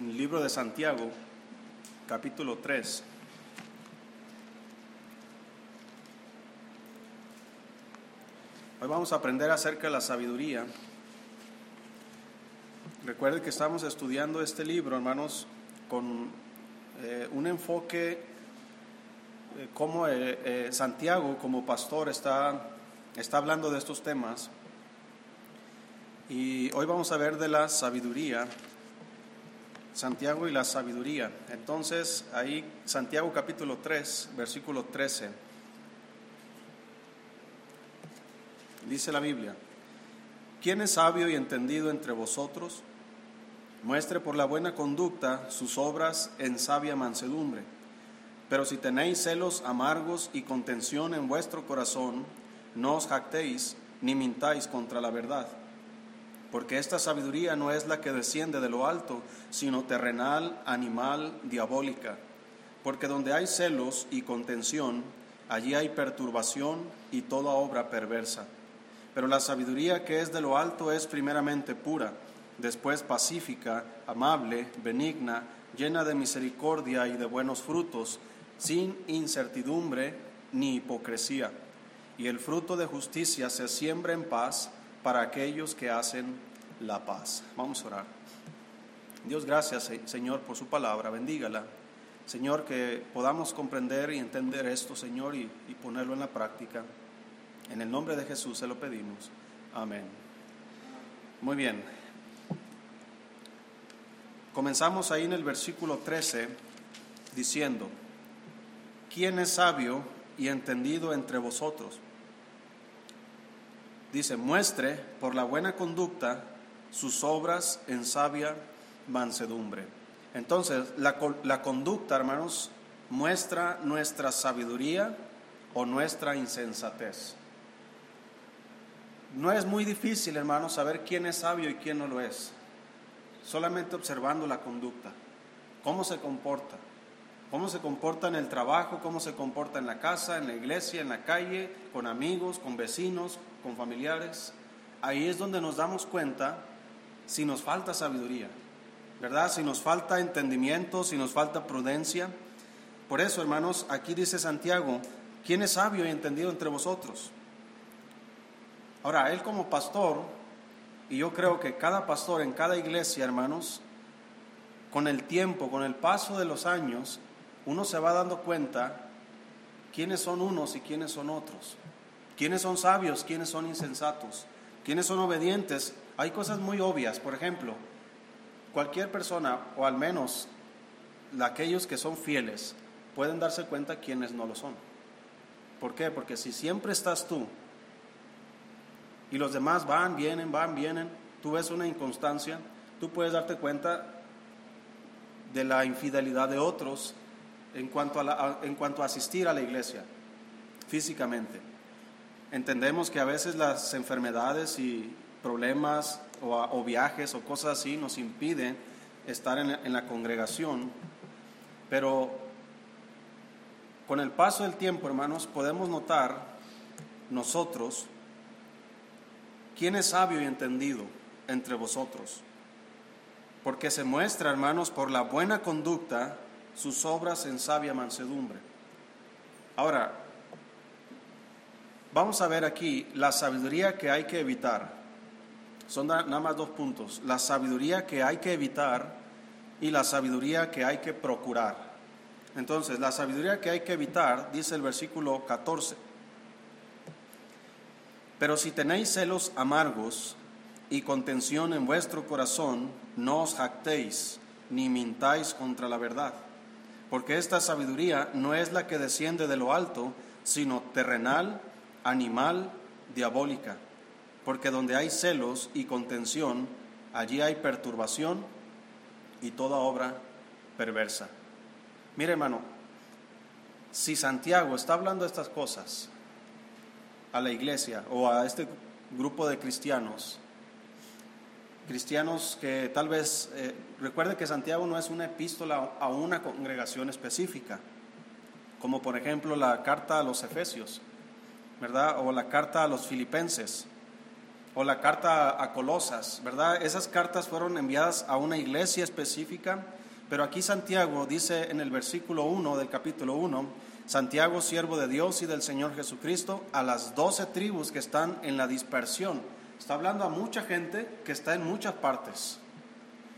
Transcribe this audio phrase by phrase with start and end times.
[0.00, 1.10] en el libro de Santiago,
[2.08, 3.04] capítulo 3.
[8.80, 10.64] Hoy vamos a aprender acerca de la sabiduría.
[13.04, 15.46] Recuerden que estamos estudiando este libro, hermanos,
[15.90, 16.30] con
[17.02, 18.12] eh, un enfoque
[19.58, 22.70] eh, como eh, Santiago, como pastor, está,
[23.16, 24.50] está hablando de estos temas.
[26.30, 28.46] Y hoy vamos a ver de la sabiduría,
[29.94, 31.30] Santiago y la sabiduría.
[31.50, 35.30] Entonces, ahí Santiago capítulo 3, versículo 13.
[38.88, 39.54] Dice la Biblia,
[40.62, 42.82] ¿quién es sabio y entendido entre vosotros?
[43.82, 47.62] Muestre por la buena conducta sus obras en sabia mansedumbre.
[48.48, 52.24] Pero si tenéis celos amargos y contención en vuestro corazón,
[52.74, 55.59] no os jactéis ni mintáis contra la verdad
[56.50, 62.18] porque esta sabiduría no es la que desciende de lo alto, sino terrenal, animal, diabólica.
[62.82, 65.04] Porque donde hay celos y contención,
[65.48, 66.80] allí hay perturbación
[67.12, 68.46] y toda obra perversa.
[69.14, 72.12] Pero la sabiduría que es de lo alto es primeramente pura,
[72.58, 75.44] después pacífica, amable, benigna,
[75.76, 78.18] llena de misericordia y de buenos frutos,
[78.58, 80.14] sin incertidumbre
[80.52, 81.50] ni hipocresía.
[82.18, 84.70] Y el fruto de justicia se siembra en paz
[85.02, 86.36] para aquellos que hacen
[86.80, 87.42] la paz.
[87.56, 88.04] Vamos a orar.
[89.26, 91.10] Dios, gracias, Señor, por su palabra.
[91.10, 91.64] Bendígala.
[92.26, 96.84] Señor, que podamos comprender y entender esto, Señor, y, y ponerlo en la práctica.
[97.70, 99.30] En el nombre de Jesús se lo pedimos.
[99.74, 100.04] Amén.
[101.40, 101.82] Muy bien.
[104.54, 106.48] Comenzamos ahí en el versículo 13
[107.36, 107.88] diciendo,
[109.12, 110.02] ¿quién es sabio
[110.36, 112.00] y entendido entre vosotros?
[114.12, 116.44] Dice, muestre por la buena conducta
[116.90, 118.56] sus obras en sabia
[119.08, 119.84] mansedumbre.
[120.34, 122.70] Entonces, la, la conducta, hermanos,
[123.08, 125.16] muestra nuestra sabiduría
[125.74, 127.34] o nuestra insensatez.
[129.36, 132.52] No es muy difícil, hermanos, saber quién es sabio y quién no lo es.
[133.44, 135.12] Solamente observando la conducta,
[135.82, 136.76] cómo se comporta,
[137.50, 141.00] cómo se comporta en el trabajo, cómo se comporta en la casa, en la iglesia,
[141.00, 144.52] en la calle, con amigos, con vecinos, con familiares.
[145.02, 146.58] Ahí es donde nos damos cuenta
[147.26, 148.48] si nos falta sabiduría,
[149.20, 149.50] ¿verdad?
[149.50, 152.28] Si nos falta entendimiento, si nos falta prudencia.
[153.08, 155.00] Por eso, hermanos, aquí dice Santiago,
[155.44, 157.30] ¿quién es sabio y entendido entre vosotros?
[159.02, 160.22] Ahora, él como pastor,
[161.08, 163.80] y yo creo que cada pastor en cada iglesia, hermanos,
[164.92, 167.18] con el tiempo, con el paso de los años,
[167.66, 169.08] uno se va dando cuenta
[169.92, 171.76] quiénes son unos y quiénes son otros,
[172.36, 174.46] quiénes son sabios, quiénes son insensatos,
[174.84, 175.94] quiénes son obedientes.
[176.16, 177.74] Hay cosas muy obvias, por ejemplo,
[178.72, 180.48] cualquier persona, o al menos
[181.40, 182.74] aquellos que son fieles,
[183.14, 184.74] pueden darse cuenta quiénes no lo son.
[185.80, 186.10] ¿Por qué?
[186.10, 187.46] Porque si siempre estás tú
[189.30, 191.08] y los demás van, vienen, van, vienen,
[191.42, 192.58] tú ves una inconstancia,
[193.00, 194.06] tú puedes darte cuenta
[195.54, 197.14] de la infidelidad de otros
[197.74, 200.04] en cuanto a, en cuanto a asistir a la iglesia
[200.88, 201.60] físicamente.
[202.52, 208.76] Entendemos que a veces las enfermedades y problemas o, viajes o cosas así nos impiden
[209.26, 210.90] estar en la congregación,
[211.88, 212.30] pero
[214.10, 216.36] con el paso del tiempo, hermanos, podemos notar
[217.30, 218.06] nosotros
[219.78, 221.04] quién es sabio y entendido
[221.46, 222.40] entre vosotros,
[223.62, 226.36] porque se muestra, hermanos, por la buena conducta
[226.74, 228.58] sus obras en sabia mansedumbre.
[229.76, 230.12] Ahora,
[232.12, 234.92] vamos a ver aquí la sabiduría que hay que evitar.
[235.88, 237.20] Son nada más dos puntos.
[237.24, 239.14] La sabiduría que hay que evitar
[239.80, 241.76] y la sabiduría que hay que procurar.
[242.56, 245.96] Entonces, la sabiduría que hay que evitar, dice el versículo 14.
[248.38, 250.36] Pero si tenéis celos amargos
[250.88, 256.32] y contención en vuestro corazón, no os jactéis ni mintáis contra la verdad
[257.10, 260.12] porque esta sabiduría no es la que desciende de lo alto,
[260.44, 261.60] sino terrenal,
[262.04, 262.70] animal,
[263.14, 263.76] diabólica.
[264.44, 266.68] Porque donde hay celos y contención,
[267.12, 268.44] allí hay perturbación
[269.42, 270.14] y toda obra
[270.78, 271.28] perversa.
[272.16, 272.60] Mire hermano,
[273.92, 276.08] si Santiago está hablando estas cosas
[277.32, 278.68] a la iglesia o a este
[279.16, 280.39] grupo de cristianos,
[281.90, 287.10] cristianos que tal vez, eh, recuerde que Santiago no es una epístola a una congregación
[287.10, 287.80] específica,
[288.78, 291.00] como por ejemplo la carta a los Efesios,
[291.80, 292.24] ¿verdad?
[292.24, 293.86] O la carta a los Filipenses.
[294.72, 296.80] o la carta a Colosas, ¿verdad?
[296.80, 299.84] Esas cartas fueron enviadas a una iglesia específica,
[300.28, 303.66] pero aquí Santiago dice en el versículo 1 del capítulo 1,
[304.06, 308.56] Santiago, siervo de Dios y del Señor Jesucristo, a las doce tribus que están en
[308.56, 309.42] la dispersión.
[309.80, 312.58] Está hablando a mucha gente que está en muchas partes.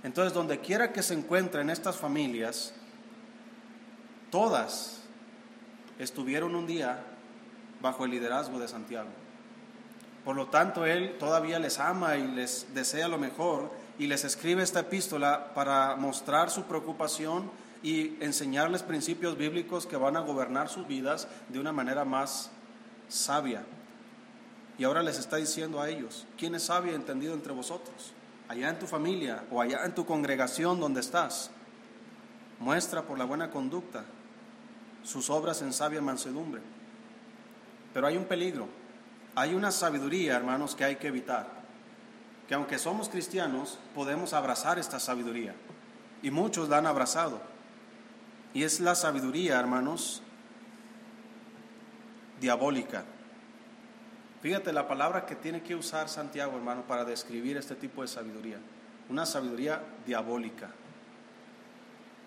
[0.03, 2.75] Entonces, donde quiera que se encuentren estas familias,
[4.29, 5.03] todas
[6.00, 6.99] estuvieron un día
[7.81, 9.09] bajo el liderazgo de Santiago.
[10.25, 14.65] Por lo tanto, Él todavía les ama y les desea lo mejor y les escribe
[14.65, 17.53] esta epístola para mostrar su preocupación
[17.85, 22.50] y enseñarles principios bíblicos que van a gobernar sus vidas de una manera más
[23.09, 23.65] sabia.
[24.78, 28.12] Y ahora les está diciendo a ellos, ¿quién es sabio y entendido entre vosotros?
[28.48, 31.50] Allá en tu familia o allá en tu congregación donde estás.
[32.58, 34.04] Muestra por la buena conducta
[35.02, 36.62] sus obras en sabia mansedumbre.
[37.92, 38.69] Pero hay un peligro,
[39.34, 41.46] hay una sabiduría, hermanos, que hay que evitar.
[42.48, 45.54] Que aunque somos cristianos, podemos abrazar esta sabiduría.
[46.22, 47.40] Y muchos la han abrazado.
[48.54, 50.22] Y es la sabiduría, hermanos,
[52.40, 53.04] diabólica.
[54.43, 58.59] Fíjate la palabra que tiene que usar Santiago, hermano, para describir este tipo de sabiduría.
[59.09, 60.69] Una sabiduría diabólica.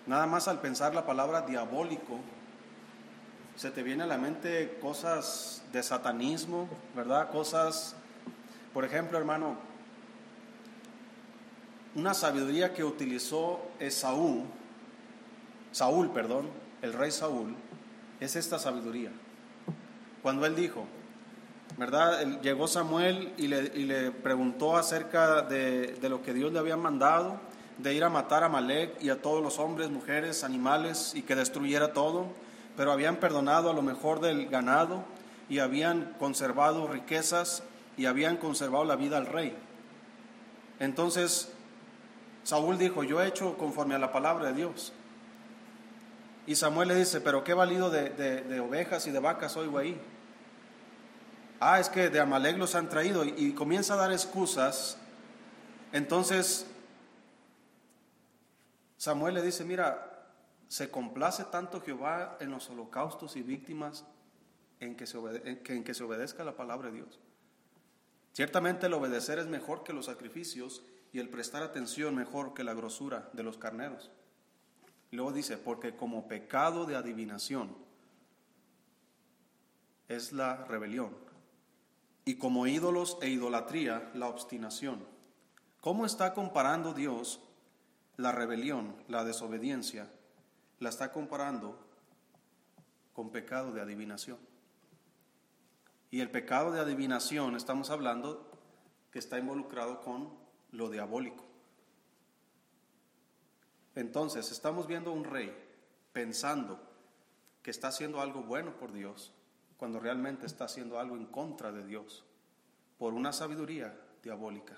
[0.08, 2.22] Nada más al pensar la palabra diabólico,
[3.58, 7.32] se te viene a la mente cosas de satanismo, ¿verdad?
[7.32, 7.98] Cosas,
[8.74, 9.58] por ejemplo, hermano,
[11.96, 14.46] una sabiduría que utilizó Esaú,
[15.74, 16.50] Saúl, perdón,
[16.82, 17.56] el rey Saúl,
[18.22, 19.12] es esta sabiduría.
[20.22, 20.86] Cuando él dijo,
[21.78, 22.42] ¿verdad?
[22.42, 27.40] Llegó Samuel y le, preguntó acerca de, de, lo que Dios le había mandado,
[27.78, 31.36] de ir a matar a Malek y a todos los hombres, mujeres, animales y que
[31.36, 32.28] destruyera todo
[32.76, 35.04] pero habían perdonado a lo mejor del ganado
[35.50, 37.64] y habían conservado riquezas
[37.98, 39.56] y habían conservado la vida al rey.
[40.80, 41.52] Entonces
[42.44, 44.94] Saúl dijo, yo he hecho conforme a la palabra de Dios.
[46.48, 50.00] Y Samuel le dice, pero qué valido de, ovejas y de vacas oigo ahí.
[51.68, 55.00] Ah, es que de Amalek los han traído y, comienza a dar excusas.
[55.92, 56.68] Entonces
[58.98, 60.30] Samuel le dice, mira,
[60.68, 64.06] se complace tanto Jehová en los holocaustos y víctimas
[64.80, 65.18] en que, se
[65.56, 67.20] en que se obedezca la palabra de Dios.
[68.34, 70.84] Ciertamente el obedecer es mejor que los sacrificios
[71.14, 74.12] y el prestar atención mejor que la grosura de los carneros.
[75.10, 77.76] Luego dice, porque como pecado de adivinación
[80.08, 81.26] es la rebelión
[82.26, 85.06] y como ídolos e idolatría la obstinación.
[85.80, 87.40] ¿Cómo está comparando Dios
[88.18, 90.10] la rebelión, la desobediencia
[90.80, 91.80] la está comparando
[93.14, 94.38] con pecado de adivinación.
[96.12, 98.52] Y el pecado de adivinación estamos hablando
[99.12, 100.34] que está involucrado con
[100.72, 101.44] lo diabólico.
[103.96, 105.56] Entonces, estamos viendo a un rey
[106.12, 106.80] pensando
[107.62, 109.32] que está haciendo algo bueno por Dios,
[109.78, 112.24] cuando realmente está haciendo algo en contra de Dios,
[112.98, 114.76] por una sabiduría diabólica.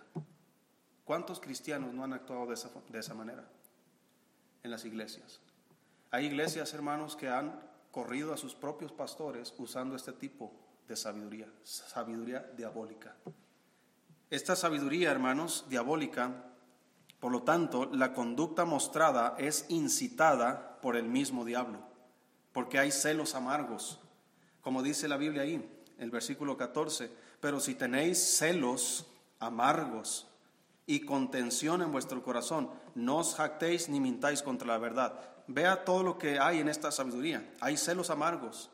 [1.06, 3.48] ¿Cuántos cristianos no han actuado de esa, de esa manera
[4.64, 5.40] en las iglesias?
[6.12, 7.62] Hay iglesias, hermanos, que han
[7.92, 10.52] corrido a sus propios pastores usando este tipo
[10.88, 13.16] de sabiduría, sabiduría diabólica.
[14.30, 16.48] Esta sabiduría, hermanos, diabólica,
[17.20, 21.80] por lo tanto, la conducta mostrada es incitada por el mismo diablo,
[22.54, 24.00] porque hay celos amargos,
[24.68, 25.66] como dice la Biblia ahí,
[25.98, 27.10] el versículo 14,
[27.40, 29.06] pero si tenéis celos
[29.40, 30.28] amargos
[30.86, 36.04] y contención en vuestro corazón, no os jactéis ni mintáis contra la verdad vea todo
[36.04, 37.50] lo que hay en esta sabiduría.
[37.62, 38.70] Hay celos amargos.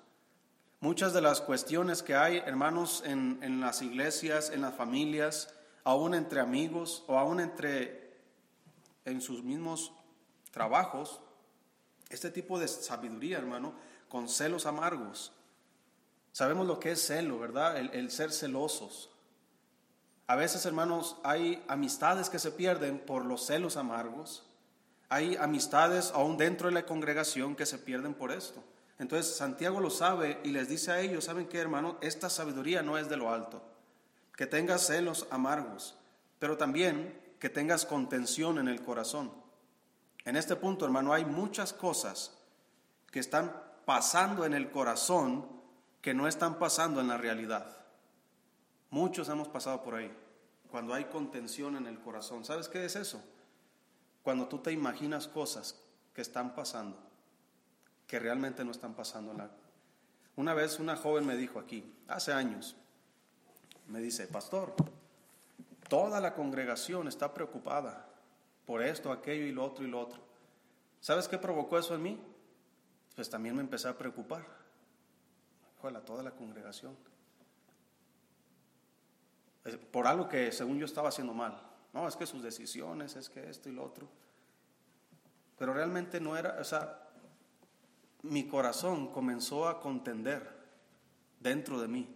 [0.80, 6.42] Muchas de las cuestiones que hay, hermanos, en, las iglesias, en las familias, aún entre
[6.42, 8.18] amigos o aún entre
[9.06, 9.94] en sus mismos
[10.52, 11.22] trabajos,
[12.10, 13.74] este tipo de sabiduría, hermano,
[14.10, 15.32] con celos amargos.
[16.34, 17.78] Sabemos lo que es celo, ¿verdad?
[17.78, 19.12] El, ser celosos.
[20.26, 24.44] A veces, hermanos, hay amistades que se pierden por los celos amargos.
[25.10, 28.64] Hay amistades aún dentro de la congregación que se pierden por esto.
[28.98, 31.98] Entonces Santiago lo sabe y les dice a ellos, ¿saben qué hermano?
[32.02, 33.62] Esta sabiduría no es de lo alto.
[34.36, 35.96] Que tengas celos amargos,
[36.40, 39.32] pero también que tengas contención en el corazón.
[40.26, 42.36] En este punto, hermano, hay muchas cosas
[43.12, 43.54] que están
[43.86, 45.54] pasando en el corazón
[46.04, 47.66] que no están pasando en la realidad.
[48.90, 50.14] Muchos hemos pasado por ahí,
[50.70, 52.44] cuando hay contención en el corazón.
[52.44, 53.24] ¿Sabes qué es eso?
[54.22, 55.80] Cuando tú te imaginas cosas
[56.14, 57.00] que están pasando,
[58.06, 59.34] que realmente no están pasando.
[60.36, 62.76] Una vez una joven me dijo aquí, hace años,
[63.88, 64.76] me dice, pastor,
[65.88, 68.10] toda la congregación está preocupada
[68.66, 70.20] por esto, aquello y lo otro y lo otro.
[71.00, 72.22] ¿Sabes qué provocó eso en mí?
[73.16, 74.63] Pues también me empecé a preocupar.
[75.84, 76.96] Ojalá, toda la congregación.
[79.92, 81.62] Por algo que según yo estaba haciendo mal.
[81.92, 84.08] No, es que sus decisiones, es que esto y lo otro.
[85.58, 87.10] Pero realmente no era, o sea,
[88.22, 90.50] mi corazón comenzó a contender
[91.42, 92.08] dentro de mí,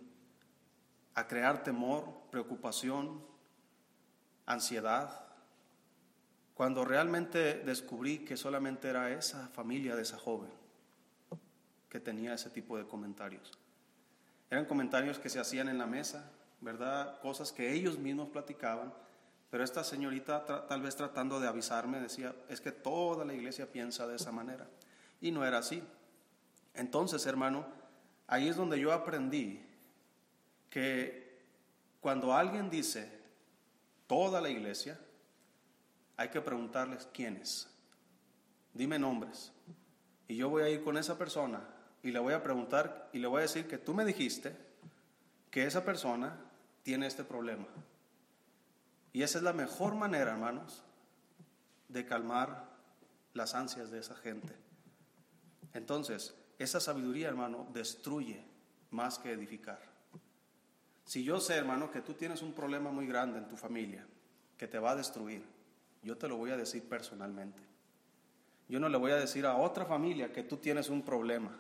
[1.15, 3.21] a crear temor, preocupación,
[4.45, 5.25] ansiedad,
[6.53, 10.66] cuando realmente descubrí que solamente era esa familia de esa joven
[11.89, 13.51] que tenía ese tipo de comentarios.
[14.49, 17.19] Eran comentarios que se hacían en la mesa, ¿verdad?
[17.21, 18.93] Cosas que ellos mismos platicaban,
[19.49, 24.07] pero esta señorita tal vez tratando de avisarme decía, es que toda la iglesia piensa
[24.07, 24.67] de esa manera.
[25.21, 25.81] Y no era así.
[26.73, 27.65] Entonces, hermano,
[28.27, 29.65] ahí es donde yo aprendí
[30.69, 31.41] que
[32.01, 33.09] cuando alguien dice
[34.05, 34.99] toda la iglesia,
[36.17, 37.69] hay que preguntarles quiénes.
[38.73, 39.51] Dime nombres.
[40.27, 43.27] Y yo voy a ir con esa persona y le voy a preguntar y le
[43.27, 44.55] voy a decir que tú me dijiste
[45.51, 46.37] que esa persona
[46.83, 47.67] tiene este problema.
[49.13, 50.83] Y esa es la mejor manera, hermanos,
[51.87, 52.69] de calmar
[53.33, 54.53] las ansias de esa gente.
[55.73, 58.43] Entonces, esa sabiduría, hermano, destruye
[58.91, 59.79] más que edificar.
[61.05, 64.05] Si yo sé, hermano, que tú tienes un problema muy grande en tu familia,
[64.57, 65.43] que te va a destruir,
[66.03, 67.61] yo te lo voy a decir personalmente.
[68.67, 71.57] Yo no le voy a decir a otra familia que tú tienes un problema.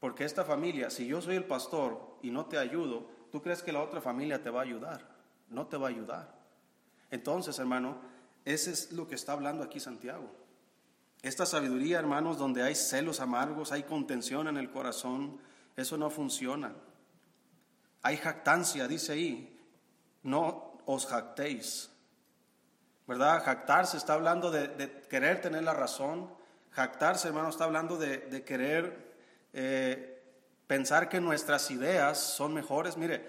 [0.00, 3.72] Porque esta familia, si yo soy el pastor y no te ayudo, tú crees que
[3.72, 5.06] la otra familia te va a ayudar.
[5.48, 6.34] No te va a ayudar.
[7.10, 7.98] Entonces, hermano,
[8.44, 10.30] ese es lo que está hablando aquí Santiago.
[11.22, 15.38] Esta sabiduría, hermanos, donde hay celos amargos, hay contención en el corazón,
[15.76, 16.74] eso no funciona.
[18.02, 19.60] Hay jactancia, dice ahí,
[20.22, 21.90] no os jactéis.
[23.06, 23.44] ¿Verdad?
[23.44, 26.32] Jactarse está hablando de, querer tener la razón.
[26.70, 29.09] Jactarse, hermano, está hablando de, querer
[29.52, 30.22] eh,
[30.66, 32.96] pensar que nuestras ideas son mejores.
[32.96, 33.26] Mire,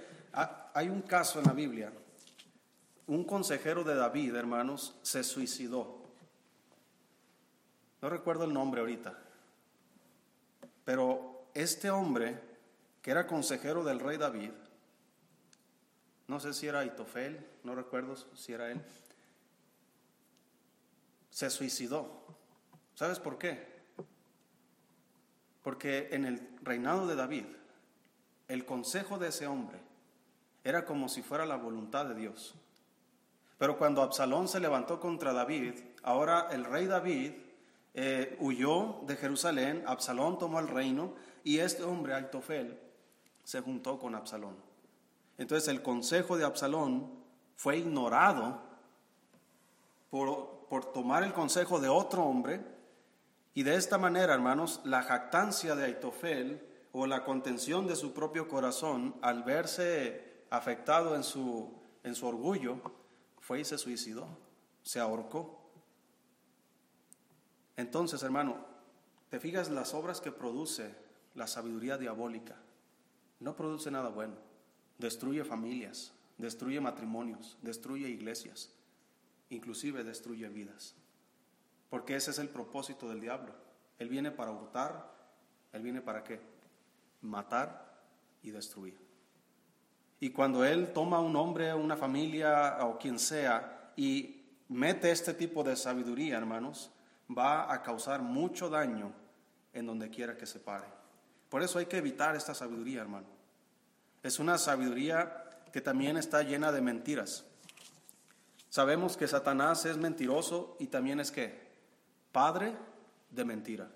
[0.73, 1.91] hay un caso en la Biblia.
[3.07, 6.01] Un consejero de David, hermanos, se suicidó.
[8.01, 9.17] No recuerdo el nombre ahorita.
[10.85, 12.39] Pero este hombre,
[13.01, 14.51] que era consejero del rey David,
[16.27, 18.81] no sé si era Itofel, no recuerdo si era él,
[21.29, 22.25] se suicidó.
[22.95, 23.70] ¿Sabes por qué?
[25.63, 27.45] Porque en el reinado de David,
[28.47, 29.79] el consejo de ese hombre
[30.63, 32.55] era como si fuera la voluntad de Dios.
[33.57, 37.33] Pero cuando Absalón se levantó contra David, ahora el rey David
[37.93, 41.13] eh, huyó de Jerusalén, Absalón tomó el reino
[41.43, 42.79] y este hombre, Altofel,
[43.43, 44.55] se juntó con Absalón.
[45.37, 47.11] Entonces el consejo de Absalón
[47.55, 48.61] fue ignorado
[50.09, 52.61] por, por tomar el consejo de otro hombre
[53.53, 58.47] y de esta manera, hermanos, la jactancia de Aitofel o la contención de su propio
[58.47, 62.79] corazón al verse afectado en su, en su orgullo,
[63.39, 64.27] fue y se suicidó,
[64.83, 65.59] se ahorcó.
[67.75, 68.65] Entonces, hermano,
[69.29, 70.93] te fijas las obras que produce
[71.35, 72.55] la sabiduría diabólica.
[73.39, 74.35] No produce nada bueno.
[74.97, 78.69] Destruye familias, destruye matrimonios, destruye iglesias,
[79.49, 80.95] inclusive destruye vidas.
[81.91, 83.53] Porque ese es el propósito del diablo.
[83.99, 85.11] Él viene para hurtar,
[85.73, 86.39] él viene para qué?
[87.21, 87.99] Matar
[88.41, 88.97] y destruir.
[90.21, 95.65] Y cuando él toma un hombre, una familia o quien sea y mete este tipo
[95.65, 96.91] de sabiduría, hermanos,
[97.29, 99.11] va a causar mucho daño
[99.73, 100.87] en donde quiera que se pare.
[101.49, 103.27] Por eso hay que evitar esta sabiduría, hermano.
[104.23, 105.43] Es una sabiduría
[105.73, 107.43] que también está llena de mentiras.
[108.69, 111.70] Sabemos que Satanás es mentiroso y también es que
[112.31, 112.75] padre
[113.29, 113.89] de mentira.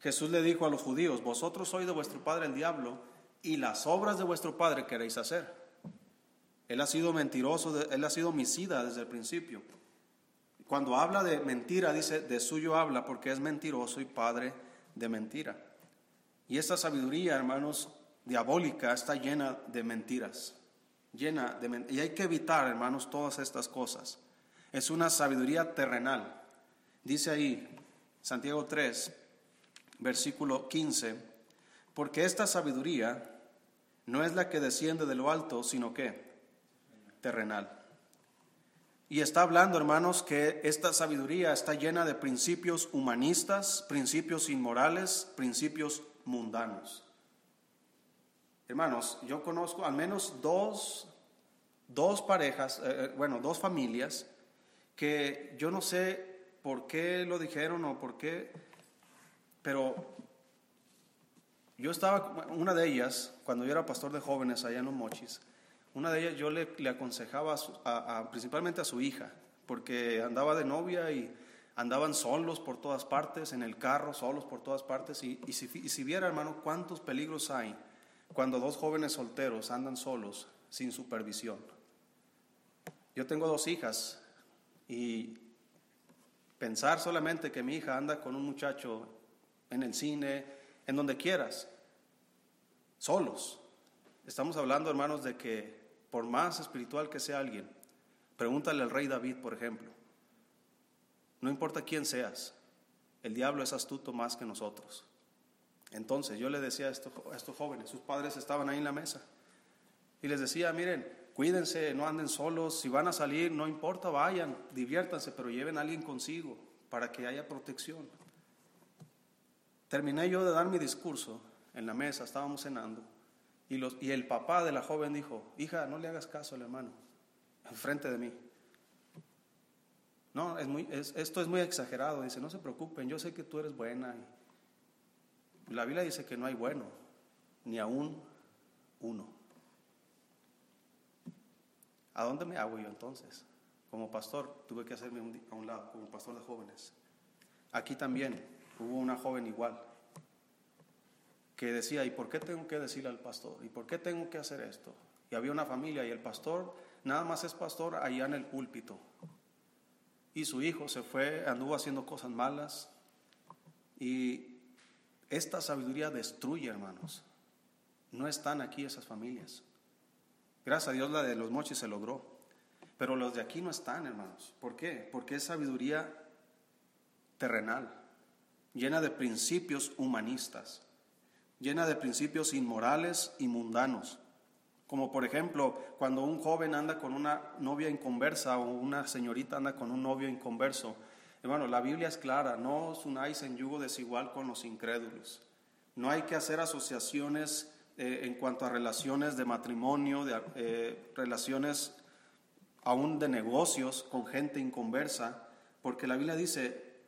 [0.00, 2.98] Jesús le dijo a los judíos, vosotros sois de vuestro padre el diablo
[3.42, 5.62] y las obras de vuestro padre queréis hacer.
[6.68, 9.62] Él ha sido mentiroso, él ha sido homicida desde el principio.
[10.66, 14.54] Cuando habla de mentira, dice, de suyo habla porque es mentiroso y padre
[14.94, 15.56] de mentira.
[16.48, 17.88] Y esta sabiduría, hermanos,
[18.24, 20.54] diabólica está llena de mentiras.
[21.12, 24.18] Llena de y hay que evitar, hermanos, todas estas cosas.
[24.72, 26.41] Es una sabiduría terrenal.
[27.04, 27.68] Dice ahí,
[28.20, 29.12] Santiago 3,
[29.98, 31.16] versículo 15,
[31.94, 33.40] porque esta sabiduría
[34.06, 36.22] no es la que desciende de lo alto, sino que
[37.20, 37.80] terrenal.
[39.08, 46.02] Y está hablando, hermanos, que esta sabiduría está llena de principios humanistas, principios inmorales, principios
[46.24, 47.04] mundanos.
[48.68, 51.08] Hermanos, yo conozco al menos dos,
[51.88, 54.24] dos parejas, eh, eh, bueno, dos familias
[54.96, 56.31] que yo no sé
[56.62, 58.52] por qué lo dijeron o por qué,
[59.62, 60.16] pero
[61.76, 65.40] yo estaba, una de ellas, cuando yo era pastor de jóvenes allá en los Mochis,
[65.94, 67.56] una de ellas yo le, aconsejaba
[68.30, 69.32] principalmente a su hija,
[69.66, 71.34] porque andaba de novia y
[71.74, 75.88] andaban solos por todas partes, en el carro, solos por todas partes, y, si, y
[75.88, 77.76] si viera, hermano, cuántos peligros hay
[78.32, 81.58] cuando dos jóvenes solteros andan solos sin supervisión.
[83.14, 84.22] Yo tengo dos hijas
[84.88, 85.38] y
[86.62, 89.08] pensar solamente que mi hija anda con un muchacho
[89.68, 90.44] en el cine,
[90.86, 91.68] en donde quieras,
[92.98, 93.58] solos.
[94.28, 95.76] Estamos hablando, hermanos, de que
[96.08, 97.68] por más espiritual que sea alguien,
[98.36, 99.90] pregúntale al rey David, por ejemplo,
[101.40, 102.54] no importa quién seas,
[103.24, 105.04] el diablo es astuto más que nosotros.
[105.90, 109.20] Entonces yo le decía a estos, jóvenes, sus padres estaban ahí en la mesa,
[110.22, 114.56] y les decía, miren, cuídense, no anden solos, si van a salir, no importa, vayan,
[114.72, 116.56] diviértanse, pero lleven a alguien consigo
[116.90, 118.08] para que haya protección.
[119.88, 121.40] Terminé yo de dar mi discurso
[121.74, 123.02] en la mesa, estábamos cenando,
[123.68, 126.62] y, los, y el papá de la joven dijo, hija, no le hagas caso al
[126.62, 126.90] hermano,
[127.68, 128.32] enfrente de mí.
[130.34, 133.58] No, es muy, esto es muy exagerado, dice, no se preocupen, yo sé que tú
[133.58, 134.14] eres buena.
[135.68, 136.84] La Biblia dice que no hay bueno,
[137.64, 138.22] ni aún
[139.00, 139.41] uno.
[142.14, 143.44] ¿A dónde me hago yo entonces?
[143.90, 146.92] Como pastor tuve que hacerme a un lado, como pastor de jóvenes.
[147.72, 148.44] Aquí también
[148.78, 149.80] hubo una joven igual
[151.56, 153.56] que decía, ¿y por qué tengo que decirle al pastor?
[153.62, 154.92] ¿Y por qué tengo que hacer esto?
[155.30, 158.98] Y había una familia y el pastor nada más es pastor allá en el púlpito.
[160.34, 162.90] Y su hijo se fue, anduvo haciendo cosas malas.
[163.98, 164.58] Y
[165.30, 167.22] esta sabiduría destruye, hermanos.
[168.10, 169.62] No están aquí esas familias.
[170.64, 172.32] Gracias a Dios la de los mochis se logró.
[172.98, 174.54] Pero los de aquí no están, hermanos.
[174.60, 175.08] ¿Por qué?
[175.10, 176.12] Porque es sabiduría
[177.36, 177.92] terrenal,
[178.74, 180.82] llena de principios humanistas,
[181.58, 184.20] llena de principios inmorales y mundanos.
[184.86, 189.74] Como por ejemplo, cuando un joven anda con una novia inconversa o una señorita anda
[189.74, 190.94] con un novio inconverso.
[191.42, 195.42] Hermano, la Biblia es clara, no os unáis en yugo desigual con los incrédulos.
[195.96, 201.94] No hay que hacer asociaciones eh, en cuanto a relaciones de matrimonio, de eh, relaciones
[202.84, 205.48] aún de negocios con gente inconversa,
[205.82, 207.00] porque la Biblia dice,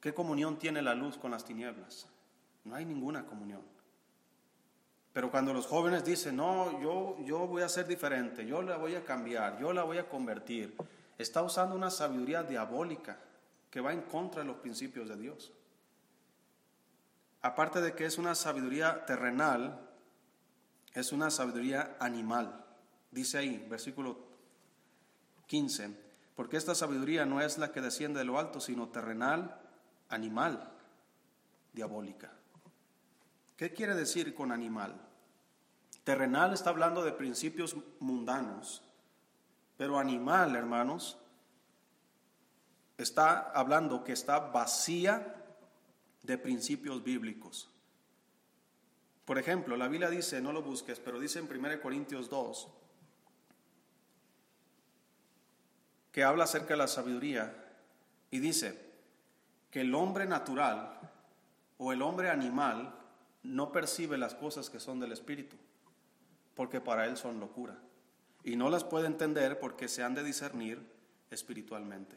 [0.00, 2.06] ¿qué comunión tiene la luz con las tinieblas?
[2.64, 3.62] No hay ninguna comunión.
[5.12, 8.96] Pero cuando los jóvenes dicen, no, yo, yo voy a ser diferente, yo la voy
[8.96, 10.74] a cambiar, yo la voy a convertir,
[11.16, 13.18] está usando una sabiduría diabólica
[13.70, 15.52] que va en contra de los principios de Dios.
[17.42, 19.78] Aparte de que es una sabiduría terrenal,
[20.94, 22.64] es una sabiduría animal.
[23.10, 24.16] Dice ahí, versículo
[25.46, 25.90] 15,
[26.36, 29.60] porque esta sabiduría no es la que desciende de lo alto, sino terrenal,
[30.08, 30.72] animal,
[31.72, 32.32] diabólica.
[33.56, 35.00] ¿Qué quiere decir con animal?
[36.04, 38.82] Terrenal está hablando de principios mundanos,
[39.76, 41.18] pero animal, hermanos,
[42.98, 45.34] está hablando que está vacía
[46.22, 47.73] de principios bíblicos.
[49.24, 52.68] Por ejemplo, la Biblia dice, no lo busques, pero dice en 1 Corintios 2,
[56.12, 57.54] que habla acerca de la sabiduría
[58.30, 58.78] y dice
[59.70, 61.00] que el hombre natural
[61.78, 62.94] o el hombre animal
[63.42, 65.56] no percibe las cosas que son del Espíritu,
[66.54, 67.76] porque para él son locura.
[68.44, 70.86] Y no las puede entender porque se han de discernir
[71.30, 72.16] espiritualmente.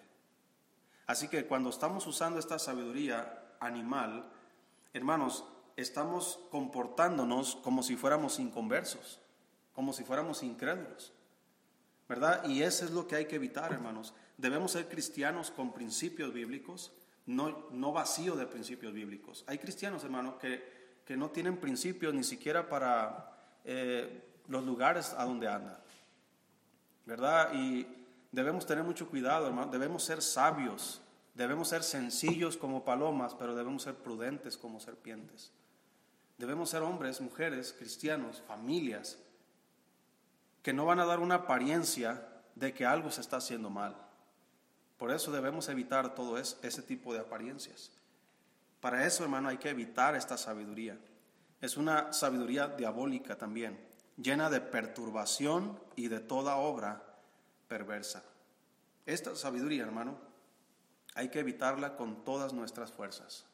[1.07, 4.29] Así que cuando estamos usando esta sabiduría animal,
[4.93, 5.45] hermanos,
[5.77, 9.21] estamos comportándonos como si fuéramos inconversos,
[9.73, 11.13] como si fuéramos incrédulos.
[12.09, 12.47] ¿Verdad?
[12.47, 14.13] Y eso es lo que hay que evitar, hermanos.
[14.37, 16.91] Debemos ser cristianos con principios bíblicos,
[17.25, 19.43] no, no vacío de principios bíblicos.
[19.47, 25.25] Hay cristianos, hermanos, que, que no tienen principios ni siquiera para eh, los lugares a
[25.25, 25.77] donde andan.
[27.05, 27.51] ¿Verdad?
[27.53, 27.85] Y
[28.31, 29.69] debemos tener mucho cuidado, hermano.
[29.69, 31.01] Debemos ser sabios,
[31.35, 35.51] debemos ser sencillos como palomas, pero debemos ser prudentes como serpientes.
[36.37, 39.17] Debemos ser hombres, mujeres, cristianos, familias,
[40.61, 43.95] que no van a dar una apariencia de que algo se está haciendo mal.
[44.97, 47.91] Por eso debemos evitar todo ese tipo de apariencias.
[48.81, 50.97] Para eso, hermano, hay que evitar esta sabiduría.
[51.61, 53.79] Es una sabiduría diabólica también,
[54.17, 57.03] llena de perturbación y de toda obra
[57.67, 58.23] perversa.
[59.05, 60.17] Esta sabiduría, hermano,
[61.15, 63.45] hay que evitarla con todas nuestras fuerzas,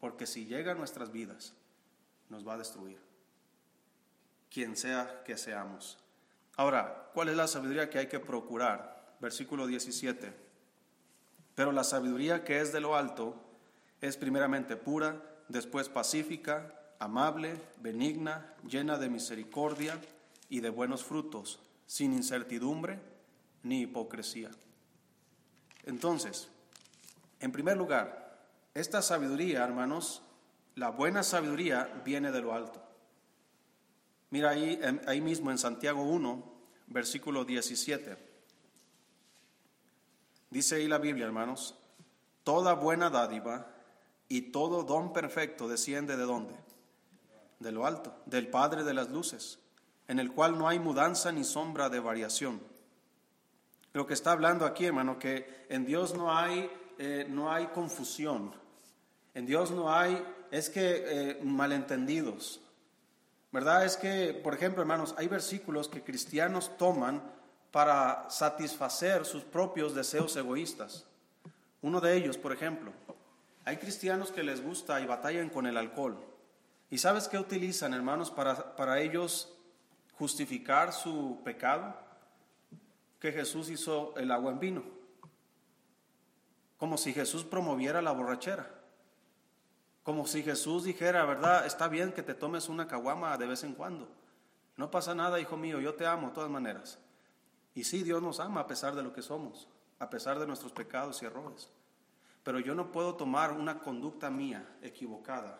[0.00, 1.54] porque si llega a nuestras vidas,
[2.32, 2.98] nos va a destruir,
[4.50, 5.98] quien sea que seamos.
[6.56, 9.16] Ahora, ¿cuál es la sabiduría que hay que procurar?
[9.20, 10.34] Versículo 17.
[11.54, 13.36] Pero la sabiduría que es de lo alto
[14.00, 20.00] es primeramente pura, después pacífica, amable, benigna, llena de misericordia
[20.48, 22.98] y de buenos frutos, sin incertidumbre
[23.62, 24.50] ni hipocresía.
[25.84, 26.48] Entonces,
[27.40, 30.22] en primer lugar, esta sabiduría, hermanos,
[30.74, 32.82] la buena sabiduría viene de lo alto.
[34.30, 36.42] Mira ahí, ahí mismo en Santiago 1,
[36.86, 38.16] versículo 17.
[40.50, 41.74] Dice ahí la Biblia, hermanos,
[42.44, 43.72] toda buena dádiva
[44.28, 46.54] y todo don perfecto desciende de dónde?
[47.58, 49.58] De lo alto, del Padre de las Luces,
[50.08, 52.60] en el cual no hay mudanza ni sombra de variación.
[53.92, 58.54] Lo que está hablando aquí, hermano, que en Dios no hay, eh, no hay confusión,
[59.34, 62.60] en Dios no hay, es que eh, malentendidos,
[63.50, 63.86] ¿verdad?
[63.86, 67.22] Es que, por ejemplo, hermanos, hay versículos que cristianos toman
[67.70, 71.06] para satisfacer sus propios deseos egoístas.
[71.80, 72.92] Uno de ellos, por ejemplo,
[73.64, 76.22] hay cristianos que les gusta y batallan con el alcohol.
[76.90, 79.56] ¿Y sabes qué utilizan, hermanos, para, para ellos
[80.18, 81.96] justificar su pecado?
[83.18, 84.82] Que Jesús hizo el agua en vino.
[86.76, 88.81] Como si Jesús promoviera la borrachera.
[90.02, 91.66] Como si Jesús dijera, ¿verdad?
[91.66, 94.08] Está bien que te tomes una caguama de vez en cuando.
[94.76, 96.98] No pasa nada, hijo mío, yo te amo de todas maneras.
[97.74, 100.72] Y sí, Dios nos ama a pesar de lo que somos, a pesar de nuestros
[100.72, 101.70] pecados y errores.
[102.42, 105.58] Pero yo no puedo tomar una conducta mía equivocada,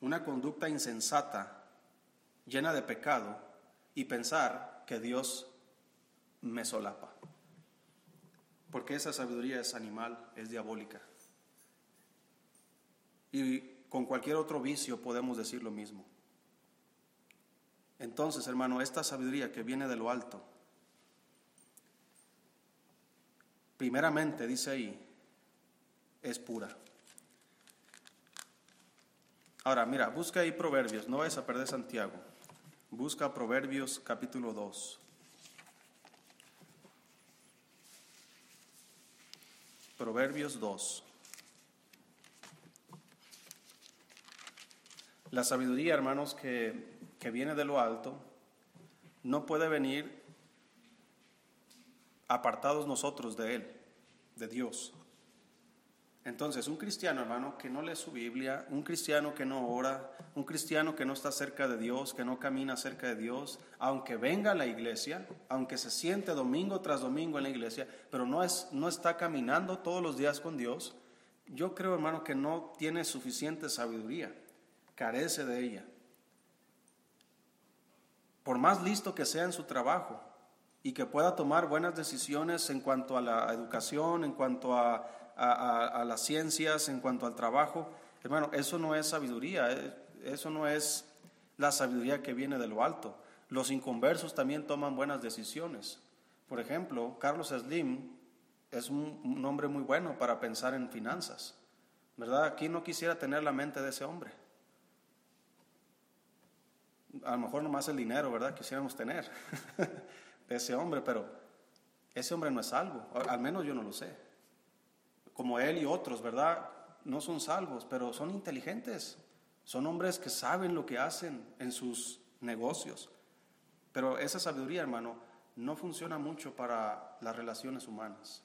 [0.00, 1.64] una conducta insensata,
[2.46, 3.38] llena de pecado,
[3.94, 5.50] y pensar que Dios
[6.40, 7.12] me solapa.
[8.70, 11.00] Porque esa sabiduría es animal, es diabólica.
[13.32, 16.04] Y con cualquier otro vicio podemos decir lo mismo.
[17.98, 20.42] Entonces, hermano, esta sabiduría que viene de lo alto,
[23.76, 25.06] primeramente, dice ahí,
[26.22, 26.76] es pura.
[29.64, 32.14] Ahora, mira, busca ahí Proverbios, no vayas a perder Santiago.
[32.90, 34.98] Busca Proverbios capítulo 2.
[39.98, 41.02] Proverbios 2.
[45.30, 48.18] La sabiduría, hermanos, que, que viene de lo alto,
[49.22, 50.22] no puede venir
[52.28, 53.72] apartados nosotros de Él,
[54.36, 54.94] de Dios.
[56.24, 60.44] Entonces, un cristiano, hermano, que no lee su Biblia, un cristiano que no ora, un
[60.44, 64.50] cristiano que no está cerca de Dios, que no camina cerca de Dios, aunque venga
[64.50, 68.68] a la iglesia, aunque se siente domingo tras domingo en la iglesia, pero no, es,
[68.72, 70.96] no está caminando todos los días con Dios,
[71.46, 74.34] yo creo, hermano, que no tiene suficiente sabiduría,
[74.98, 75.84] carece de ella.
[78.42, 80.20] Por más listo que sea en su trabajo,
[80.82, 85.06] y que pueda tomar buenas decisiones en cuanto a la educación, en cuanto a,
[86.04, 87.90] las ciencias, en cuanto al trabajo.
[88.24, 91.04] Hermano, eso no es sabiduría, eh, eso no es
[91.58, 93.16] la sabiduría que viene de lo alto.
[93.48, 96.00] Los inconversos también toman buenas decisiones.
[96.48, 98.16] Por ejemplo, Carlos Slim
[98.70, 101.54] es un, un hombre muy bueno para pensar en finanzas.
[102.16, 102.44] ¿Verdad?
[102.44, 104.32] Aquí no quisiera tener la mente de ese hombre.
[107.24, 108.54] A lo mejor nomás el dinero, ¿verdad?
[108.54, 109.30] Quisiéramos tener.
[110.48, 111.26] ese hombre, pero
[112.14, 114.14] ese hombre no es salvo, al menos yo no lo sé.
[115.32, 116.68] Como él y otros, ¿verdad?
[117.04, 119.18] No son salvos, pero son inteligentes.
[119.64, 123.10] Son hombres que saben lo que hacen en sus negocios.
[123.92, 125.16] Pero esa sabiduría, hermano,
[125.56, 128.42] no funciona mucho para las relaciones humanas.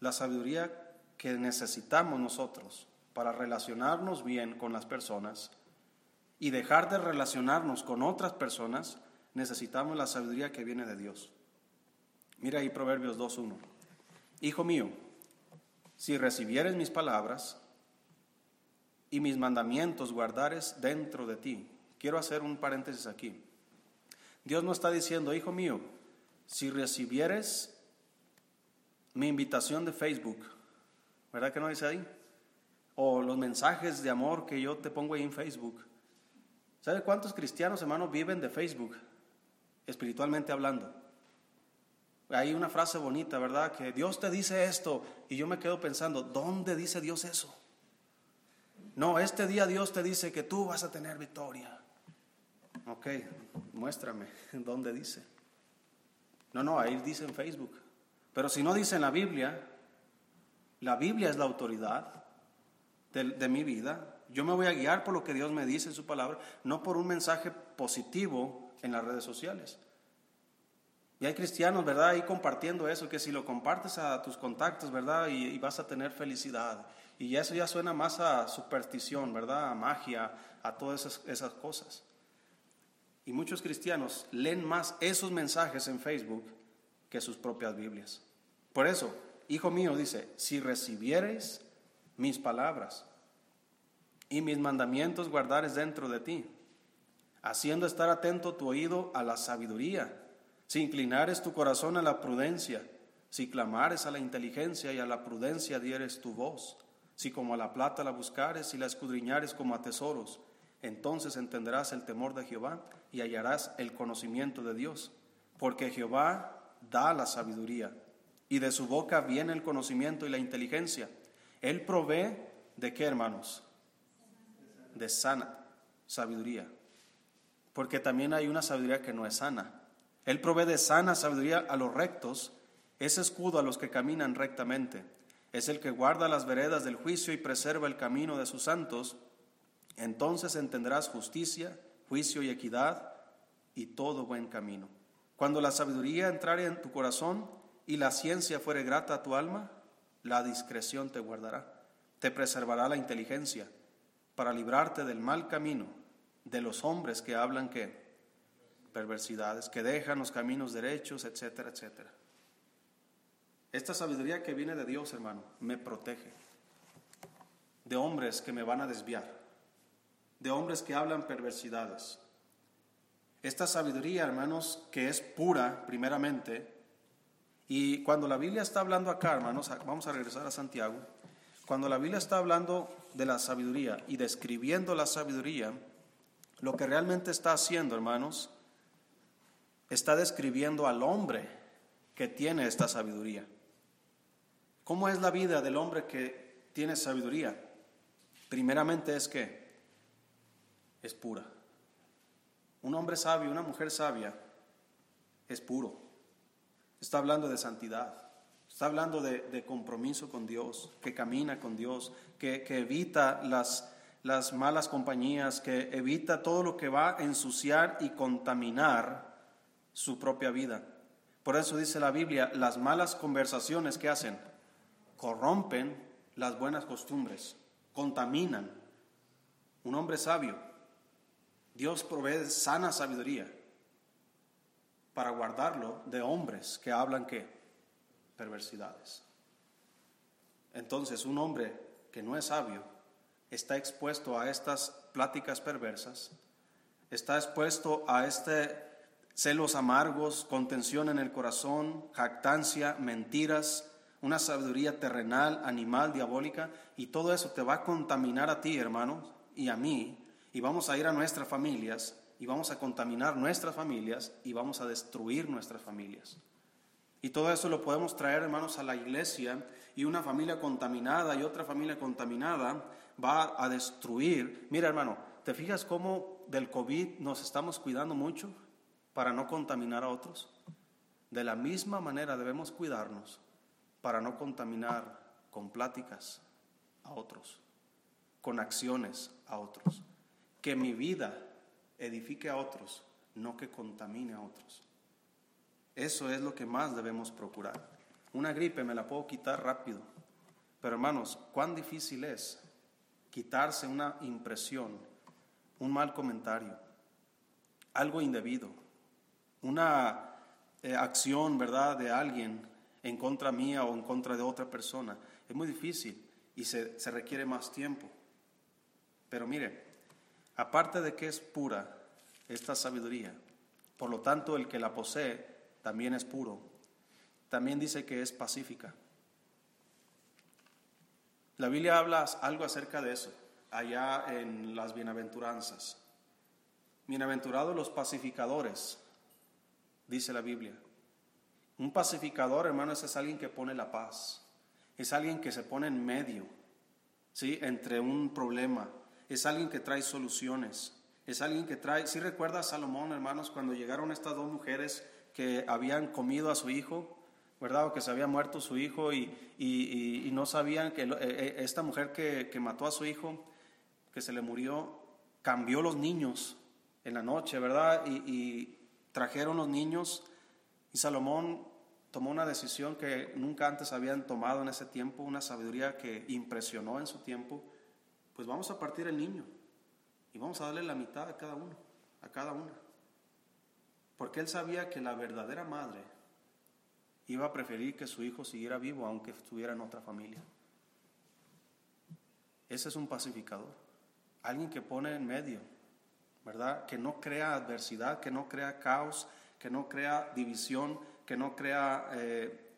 [0.00, 5.50] La sabiduría que necesitamos nosotros para relacionarnos bien con las personas
[6.38, 8.98] y dejar de relacionarnos con otras personas
[9.34, 11.30] necesitamos la sabiduría que viene de Dios.
[12.38, 13.56] Mira ahí Proverbios 2.1.
[14.40, 14.90] Hijo mío,
[15.96, 17.60] si recibieres mis palabras
[19.10, 21.68] y mis mandamientos guardares dentro de ti.
[21.98, 23.42] Quiero hacer un paréntesis aquí.
[24.44, 25.80] Dios no está diciendo, hijo mío,
[26.46, 27.74] si recibieres
[29.14, 30.38] mi invitación de Facebook,
[31.32, 32.06] ¿verdad que no dice ahí?
[32.94, 35.84] O los mensajes de amor que yo te pongo ahí en Facebook.
[36.88, 38.96] ¿Sabe cuántos cristianos, hermanos, viven de Facebook?
[39.86, 40.90] espiritualmente hablando.
[42.30, 43.72] Hay una frase bonita, ¿verdad?
[43.72, 47.54] Que Dios te dice esto y yo me quedo pensando, ¿dónde dice Dios eso?
[48.96, 51.78] No, este día Dios te dice que tú vas a tener victoria.
[52.86, 53.06] Ok,
[53.74, 55.22] muéstrame dónde dice.
[56.54, 57.78] No, no, ahí dice en Facebook.
[58.32, 59.60] Pero si no dice en la Biblia,
[60.80, 62.24] la Biblia es la autoridad
[63.12, 64.14] de, de mi vida.
[64.30, 66.82] Yo me voy a guiar por lo que Dios me dice en su palabra, no
[66.82, 69.78] por un mensaje positivo en las redes sociales.
[71.20, 72.10] Y hay cristianos, ¿verdad?
[72.10, 75.28] Ahí compartiendo eso, que si lo compartes a tus contactos, ¿verdad?
[75.28, 76.86] Y, vas a tener felicidad.
[77.18, 79.70] Y eso ya suena más a superstición, ¿verdad?
[79.70, 82.04] A magia, a todas esas, esas cosas.
[83.24, 86.46] Y muchos cristianos leen más esos mensajes en Facebook
[87.08, 88.22] que sus propias Biblias.
[88.72, 89.12] Por eso,
[89.48, 91.62] hijo mío, dice, si recibiereis
[92.16, 93.07] mis palabras
[94.28, 96.50] y mis mandamientos guardares dentro de ti,
[97.42, 100.14] haciendo estar atento tu oído a la sabiduría,
[100.66, 102.82] si inclinares tu corazón a la prudencia,
[103.30, 106.76] si clamares a la inteligencia y a la prudencia dieres tu voz,
[107.14, 110.40] si como a la plata la buscares y la escudriñares como a tesoros,
[110.82, 115.12] entonces entenderás el temor de Jehová y hallarás el conocimiento de Dios,
[115.58, 117.92] porque Jehová da la sabiduría
[118.48, 121.08] y de su boca viene el conocimiento y la inteligencia.
[121.60, 122.36] Él provee
[122.76, 123.64] de qué, hermanos?
[124.98, 125.64] De sana
[126.08, 126.66] sabiduría,
[127.72, 129.82] porque también hay una sabiduría que no es sana.
[130.24, 132.52] Él provee de sana sabiduría a los rectos,
[132.98, 135.04] es escudo a los que caminan rectamente.
[135.52, 139.16] Es el que guarda las veredas del juicio y preserva el camino de sus santos.
[139.96, 143.14] Entonces entenderás justicia, juicio y equidad
[143.76, 144.88] y todo buen camino.
[145.36, 147.48] Cuando la sabiduría entrare en tu corazón
[147.86, 149.70] y la ciencia fuere grata a tu alma,
[150.24, 151.84] la discreción te guardará,
[152.18, 153.68] te preservará la inteligencia
[154.38, 155.86] para librarte del mal camino
[156.44, 157.92] de los hombres que hablan que
[158.92, 162.08] perversidades, que dejan los caminos derechos, etcétera, etcétera.
[163.72, 166.32] Esta sabiduría que viene de Dios, hermano, me protege
[167.84, 169.28] de hombres que me van a desviar,
[170.38, 172.20] de hombres que hablan perversidades.
[173.42, 176.76] Esta sabiduría, hermanos, que es pura, primeramente,
[177.66, 180.94] y cuando la Biblia está hablando acá, hermanos, vamos a regresar a Santiago,
[181.68, 185.70] cuando la Biblia está hablando de la sabiduría y describiendo la sabiduría,
[186.60, 188.48] lo que realmente está haciendo, hermanos,
[189.90, 191.46] está describiendo al hombre
[192.14, 193.46] que tiene esta sabiduría.
[194.82, 197.54] ¿Cómo es la vida del hombre que tiene sabiduría?
[198.48, 199.68] Primeramente es que
[201.02, 201.44] es pura.
[202.80, 204.34] Un hombre sabio, una mujer sabia,
[205.46, 206.00] es puro.
[206.98, 208.27] Está hablando de santidad.
[208.78, 214.52] Está hablando de, compromiso con Dios, que camina con Dios, que, que evita las, las
[214.52, 219.34] malas compañías, que evita todo lo que va a ensuciar y contaminar
[219.92, 220.84] su propia vida.
[221.42, 224.38] Por eso dice la Biblia, las malas conversaciones que hacen
[225.16, 226.00] corrompen
[226.36, 227.56] las buenas costumbres,
[227.92, 228.70] contaminan.
[229.82, 230.54] Un hombre sabio,
[231.74, 233.52] Dios provee sana sabiduría
[235.14, 237.57] para guardarlo de hombres que hablan qué?
[238.38, 239.22] Perversidades.
[240.72, 241.78] Entonces, un hombre
[242.10, 242.82] que no es sabio
[243.50, 246.30] está expuesto a estas pláticas perversas,
[247.10, 248.88] está expuesto a este
[249.34, 253.88] celos amargos, contención en el corazón, jactancia, mentiras,
[254.20, 259.22] una sabiduría terrenal, animal, diabólica, y todo eso te va a contaminar a ti, hermano,
[259.54, 260.18] y a mí,
[260.52, 264.80] y vamos a ir a nuestras familias, y vamos a contaminar nuestras familias, y vamos
[264.80, 266.36] a destruir nuestras familias.
[267.20, 271.42] Y todo eso lo podemos traer, hermanos, a la iglesia, y una familia contaminada y
[271.42, 272.84] otra familia contaminada
[273.22, 274.68] va a destruir.
[274.70, 278.48] Mira, hermano, ¿te fijas cómo del COVID nos estamos cuidando mucho?
[279.18, 280.48] para no contaminar a otros.
[281.28, 283.40] De la misma manera debemos cuidarnos
[284.00, 285.18] para no contaminar
[285.50, 286.40] con pláticas
[287.02, 287.58] a otros,
[288.40, 290.04] con acciones a otros.
[290.62, 291.36] Que mi vida
[291.98, 293.02] edifique a otros,
[293.34, 294.84] no que contamine a otros.
[295.98, 297.88] Eso es lo que más debemos procurar.
[298.32, 300.00] Una gripe me la puedo quitar rápido,
[300.80, 302.62] pero hermanos, cuán difícil es
[303.32, 304.96] quitarse una impresión,
[305.80, 306.78] un mal comentario,
[307.94, 308.68] algo indebido,
[309.62, 310.36] una
[310.84, 312.64] eh, acción, ¿verdad?, de alguien
[313.02, 315.18] en contra mía o en contra de otra persona.
[315.48, 318.08] Es muy difícil y se, se requiere más tiempo.
[319.28, 319.84] Pero mire,
[320.54, 321.92] aparte de que es pura
[322.48, 323.34] esta sabiduría,
[323.96, 326.60] por lo tanto el que la posee también es puro,
[327.48, 328.94] también dice que es pacífica.
[331.56, 333.32] La Biblia habla algo acerca de eso,
[333.70, 335.98] allá en las bienaventuranzas.
[337.06, 338.98] Bienaventurados los pacificadores,
[340.06, 340.74] dice la Biblia.
[341.78, 344.44] Un pacificador, hermanos, es alguien que pone la paz.
[344.96, 346.44] Es alguien que se pone en medio,
[347.32, 347.58] ¿sí?
[347.62, 348.88] Entre un problema.
[349.28, 350.92] Es alguien que trae soluciones.
[351.24, 352.06] Es alguien que trae...
[352.06, 355.06] Si ¿sí recuerda a Salomón, hermanos, cuando llegaron estas dos mujeres
[355.38, 357.16] que habían comido a su hijo,
[357.60, 357.86] ¿verdad?
[357.86, 361.84] O que se había muerto su hijo y, y, no sabían que eh, eh, esta
[361.84, 363.44] mujer que, que mató a su hijo,
[364.12, 364.98] que se le murió,
[365.40, 366.56] cambió los niños
[367.04, 368.04] en la noche, ¿verdad?
[368.04, 368.74] y,
[369.12, 370.24] trajeron los niños
[370.92, 371.68] Y Salomón
[372.10, 376.98] tomó una decisión que nunca antes habían tomado en ese tiempo, una sabiduría que impresionó
[376.98, 377.62] en su tiempo.
[378.34, 379.44] Pues vamos a partir el niño
[380.32, 381.76] y vamos a darle la mitad a cada uno,
[382.22, 382.87] a cada una.
[384.18, 386.02] Porque él sabía que la verdadera madre
[387.28, 390.42] iba a preferir que su hijo siguiera vivo aunque estuviera en otra familia.
[392.68, 393.72] Ese es un pacificador,
[394.42, 395.60] alguien que pone en medio,
[396.44, 396.84] ¿verdad?
[396.84, 399.26] Que no crea adversidad, que no crea caos,
[399.58, 402.68] que no crea división, que no crea eh,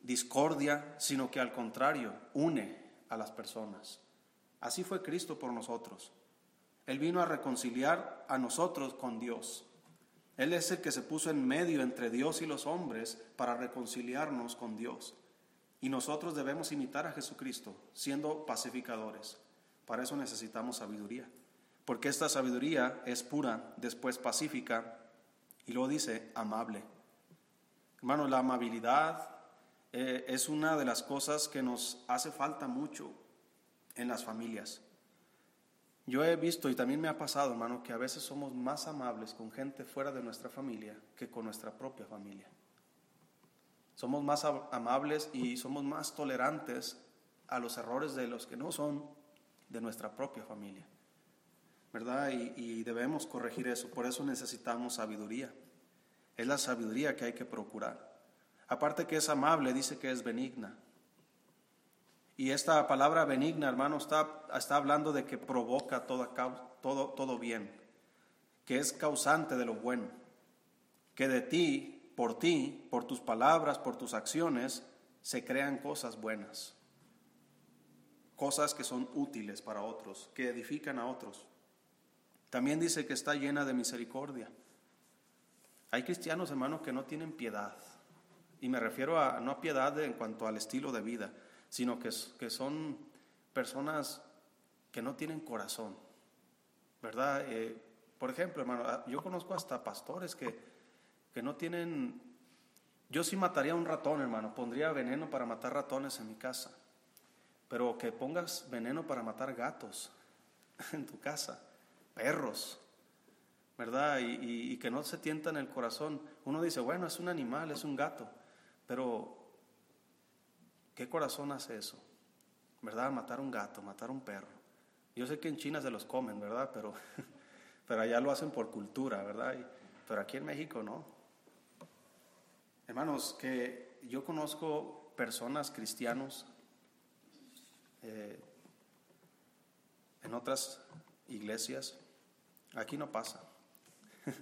[0.00, 2.76] discordia, sino que al contrario, une
[3.08, 4.00] a las personas.
[4.60, 6.12] Así fue Cristo por nosotros.
[6.86, 9.64] Él vino a reconciliar a nosotros con Dios.
[10.36, 14.54] Él es el que se puso en medio entre Dios y los hombres para reconciliarnos
[14.54, 15.14] con Dios.
[15.80, 19.38] Y nosotros debemos imitar a Jesucristo, siendo pacificadores.
[19.86, 21.28] Para eso necesitamos sabiduría.
[21.84, 24.98] Porque esta sabiduría es pura, después pacífica,
[25.66, 26.82] y luego dice amable.
[27.98, 29.30] Hermano, la amabilidad
[29.92, 33.10] eh, es una de las cosas que nos hace falta mucho
[33.94, 34.82] en las familias.
[36.06, 39.34] Yo he visto y también me ha pasado, hermano, que a veces somos más amables
[39.34, 42.48] con gente fuera de nuestra familia que con nuestra propia familia.
[43.96, 47.00] Somos más amables y somos más tolerantes
[47.48, 49.04] a los errores de los que no son
[49.68, 50.86] de nuestra propia familia.
[51.92, 52.30] ¿Verdad?
[52.30, 53.90] Y, debemos corregir eso.
[53.90, 55.52] Por eso necesitamos sabiduría.
[56.36, 58.20] Es la sabiduría que hay que procurar.
[58.68, 60.76] Aparte que es amable, dice que es benigna.
[62.36, 66.28] Y esta palabra benigna, hermano, está, está hablando de que provoca todo,
[66.82, 67.70] todo, todo bien,
[68.66, 70.08] que es causante de lo bueno,
[71.14, 74.84] que de ti, por ti, por tus palabras, por tus acciones,
[75.22, 76.74] se crean cosas buenas,
[78.36, 81.46] cosas que son útiles para otros, que edifican a otros.
[82.50, 84.50] También dice que está llena de misericordia.
[85.90, 87.76] Hay cristianos, hermanos, que no tienen piedad.
[88.60, 91.32] Y me refiero a no a piedad en cuanto al estilo de vida,
[91.68, 92.96] sino que, que son
[93.52, 94.22] personas
[94.92, 95.96] que no tienen corazón,
[97.02, 97.44] ¿verdad?
[97.48, 97.76] Eh,
[98.18, 100.58] por ejemplo, hermano, ah, yo conozco hasta pastores que,
[101.32, 102.20] que no tienen...
[103.08, 106.76] Yo sí mataría un ratón, hermano, pondría veneno para matar ratones en mi casa,
[107.68, 110.10] pero que pongas veneno para matar gatos
[110.92, 111.62] en tu casa,
[112.14, 112.80] perros,
[113.78, 114.18] ¿verdad?
[114.20, 116.20] Y, y, que no se tienta en el corazón.
[116.46, 118.26] Uno dice, bueno, es un animal, es un gato,
[118.86, 119.35] pero
[120.96, 121.98] ¿Qué corazón hace eso?
[122.80, 123.12] ¿Verdad?
[123.12, 124.48] Matar un gato, matar un perro.
[125.14, 126.70] Yo sé que en China se los comen, ¿verdad?
[126.72, 126.94] Pero,
[127.86, 129.54] pero allá lo hacen por cultura, ¿verdad?
[130.08, 131.04] pero aquí en México no.
[132.88, 136.46] Hermanos, que yo conozco personas cristianos
[138.02, 138.40] eh,
[140.22, 140.80] en otras
[141.28, 141.98] iglesias,
[142.74, 143.42] aquí no pasa.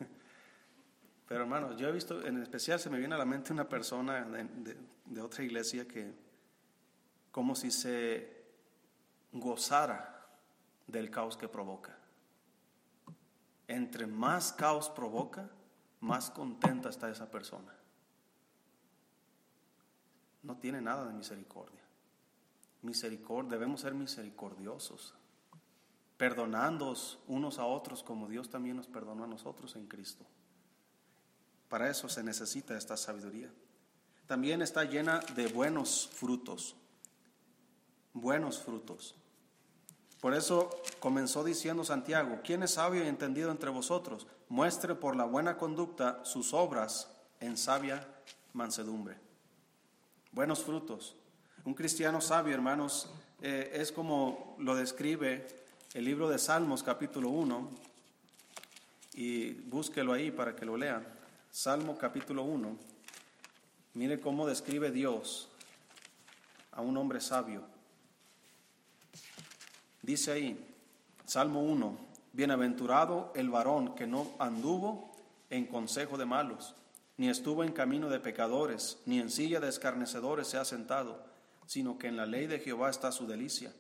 [1.26, 4.26] Pero hermanos, yo he visto, en especial se me viene a la mente una persona
[5.06, 6.12] de otra iglesia que
[7.34, 8.44] como si se
[9.32, 10.24] gozara
[10.86, 11.98] del caos que provoca.
[13.66, 15.50] Entre más caos provoca,
[15.98, 17.74] más contenta está esa persona.
[20.44, 21.80] No tiene nada de misericordia.
[22.82, 25.12] Misericordia, debemos ser misericordiosos,
[26.16, 30.24] perdonándonos unos a otros como Dios también nos perdonó a nosotros en Cristo.
[31.68, 33.50] Para eso se necesita esta sabiduría.
[34.28, 36.76] También está llena de buenos frutos
[38.14, 39.14] buenos frutos.
[40.20, 44.26] Por eso comenzó diciendo Santiago, ¿quién es sabio y entendido entre vosotros?
[44.48, 48.08] Muestre por la buena conducta sus obras en sabia
[48.54, 49.16] mansedumbre.
[50.32, 51.14] Buenos frutos.
[51.64, 53.10] Un cristiano sabio, hermanos,
[53.42, 55.46] eh, es como lo describe
[55.92, 57.70] el libro de Salmos capítulo 1,
[59.14, 61.06] y búsquelo ahí para que lo lean.
[61.50, 62.76] Salmo capítulo 1.
[63.94, 65.48] Mire cómo describe Dios
[66.72, 67.62] a un hombre sabio.
[70.04, 70.62] Dice ahí,
[71.24, 71.96] Salmo 1,
[72.34, 75.10] bienaventurado el varón que no anduvo
[75.48, 76.74] en consejo de malos,
[77.16, 81.24] ni estuvo en camino de pecadores, ni en silla de escarnecedores se ha sentado,
[81.64, 83.72] sino que en la ley de Jehová está su delicia,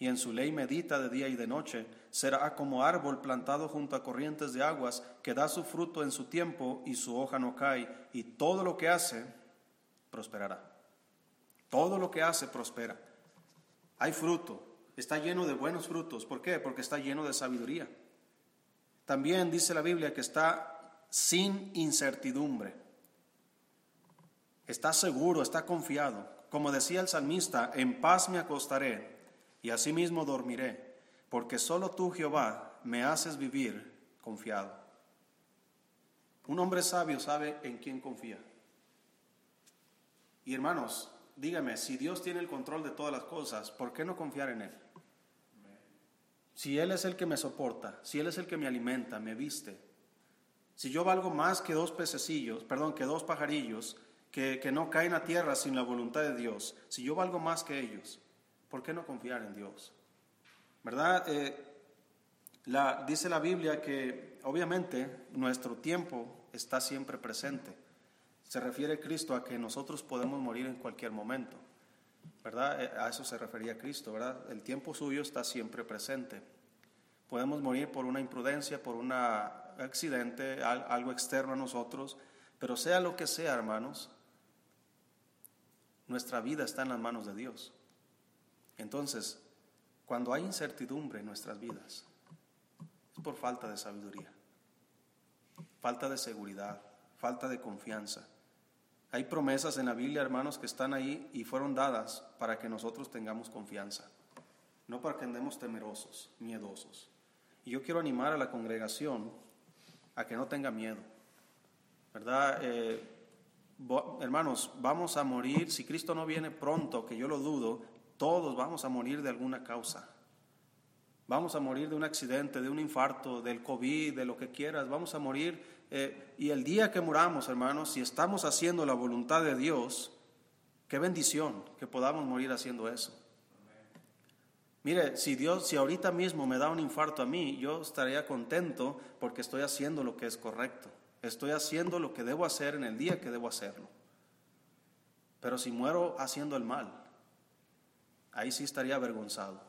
[0.00, 3.94] y en su ley medita de día y de noche, será como árbol plantado junto
[3.94, 7.54] a corrientes de aguas, que da su fruto en su tiempo y su hoja no
[7.54, 9.24] cae, y todo lo que hace
[10.10, 10.60] prosperará.
[11.70, 12.98] Todo lo que hace prospera.
[13.98, 14.67] Hay fruto,
[15.00, 16.26] está lleno de buenos frutos.
[16.26, 16.58] ¿Por qué?
[16.58, 17.88] Porque está lleno de sabiduría.
[19.04, 22.74] También dice la Biblia que está sin incertidumbre.
[24.66, 26.28] Está seguro, está confiado.
[26.50, 29.16] Como decía el salmista, en paz me acostaré
[29.62, 34.72] y asimismo dormiré, porque solo tú, Jehová, me haces vivir confiado.
[36.46, 38.38] Un hombre sabio sabe en quién confía.
[40.44, 44.16] Y hermanos, dígame, si Dios tiene el control de todas las cosas, ¿por qué no
[44.16, 44.74] confiar en Él?
[46.58, 49.36] Si Él es el que me soporta, si Él es el que me alimenta, me
[49.36, 49.78] viste,
[50.74, 53.96] si yo valgo más que dos pececillos, perdón, que dos pajarillos,
[54.32, 57.62] que, que no caen a tierra sin la voluntad de Dios, si yo valgo más
[57.62, 58.18] que ellos,
[58.68, 59.92] ¿por qué no confiar en Dios?
[60.82, 61.28] ¿Verdad?
[61.28, 61.64] Eh,
[62.64, 67.72] la, dice la Biblia que obviamente nuestro tiempo está siempre presente.
[68.42, 71.56] Se refiere Cristo a que nosotros podemos morir en cualquier momento.
[72.42, 72.82] ¿Verdad?
[72.82, 74.50] Eh, a eso se refería Cristo, ¿verdad?
[74.50, 76.42] El tiempo suyo está siempre presente.
[77.28, 82.16] Podemos morir por una imprudencia, por un accidente, algo externo a nosotros,
[82.58, 84.10] pero sea lo que sea, hermanos,
[86.06, 87.72] nuestra vida está en las manos de Dios.
[88.78, 89.40] Entonces,
[90.06, 92.06] cuando hay incertidumbre en nuestras vidas,
[93.14, 94.32] es por falta de sabiduría,
[95.80, 96.80] falta de seguridad,
[97.18, 98.26] falta de confianza.
[99.10, 103.10] Hay promesas en la Biblia, hermanos, que están ahí y fueron dadas para que nosotros
[103.10, 104.10] tengamos confianza,
[104.86, 107.10] no para que andemos temerosos, miedosos.
[107.64, 109.32] Y yo quiero animar a la congregación
[110.14, 110.98] a que no tenga miedo,
[112.12, 112.58] ¿verdad?
[112.62, 113.02] Eh,
[114.20, 117.80] hermanos, vamos a morir, si Cristo no viene pronto, que yo lo dudo,
[118.18, 120.10] todos vamos a morir de alguna causa.
[121.28, 124.88] Vamos a morir de un accidente, de un infarto, del COVID, de lo que quieras.
[124.88, 125.77] Vamos a morir.
[125.90, 130.12] Eh, y el día que muramos, hermanos, si estamos haciendo la voluntad de Dios,
[130.86, 133.18] qué bendición que podamos morir haciendo eso.
[134.82, 139.00] Mire, si Dios, si ahorita mismo me da un infarto a mí, yo estaría contento
[139.18, 140.88] porque estoy haciendo lo que es correcto.
[141.20, 143.88] Estoy haciendo lo que debo hacer en el día que debo hacerlo.
[145.40, 146.92] Pero si muero haciendo el mal,
[148.32, 149.60] ahí sí estaría avergonzado.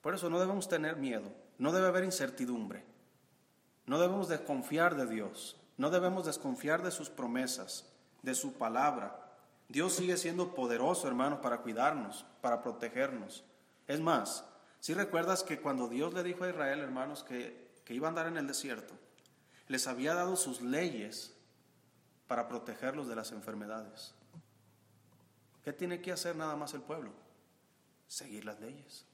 [0.00, 2.84] Por eso no debemos tener miedo, no debe haber incertidumbre,
[3.86, 7.86] no debemos desconfiar de Dios, no debemos desconfiar de sus promesas,
[8.22, 9.20] de su palabra.
[9.68, 13.44] Dios sigue siendo poderoso, hermanos, para cuidarnos, para protegernos.
[13.86, 14.44] Es más,
[14.80, 18.26] si recuerdas que cuando Dios le dijo a Israel, hermanos, que, que iba a andar
[18.26, 18.94] en el desierto,
[19.68, 21.34] les había dado sus leyes
[22.26, 24.14] para protegerlos de las enfermedades.
[25.62, 27.24] ¿Qué tiene que hacer nada más el pueblo?
[28.06, 29.06] seguir las leyes,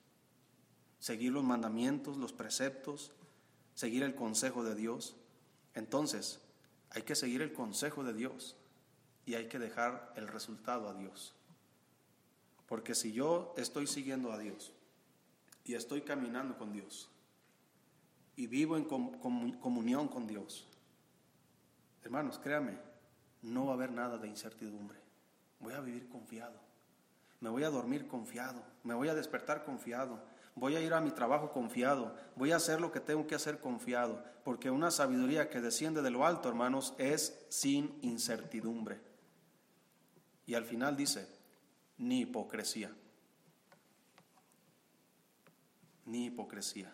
[0.99, 3.13] seguir los mandamientos, los preceptos,
[3.75, 5.17] seguir el consejo de Dios.
[5.75, 6.41] Entonces,
[6.91, 8.57] hay que seguir el consejo de Dios
[9.27, 11.35] y hay que dejar el resultado a Dios.
[12.67, 14.73] Porque si yo estoy siguiendo a Dios
[15.65, 17.11] y estoy caminando con Dios
[18.37, 20.69] y vivo en comunión con Dios,
[22.03, 22.79] hermanos, créame,
[23.43, 24.99] no va a haber nada de incertidumbre.
[25.59, 26.71] Voy a vivir confiado
[27.41, 30.23] me voy a dormir confiado, me voy a despertar confiado,
[30.55, 33.59] voy a ir a mi trabajo confiado, voy a hacer lo que tengo que hacer
[33.59, 39.01] confiado, porque una sabiduría que desciende de lo alto, hermanos, es sin incertidumbre.
[40.47, 41.29] Y al final dice,
[41.99, 42.91] ni hipocresía,
[46.07, 46.93] ni hipocresía.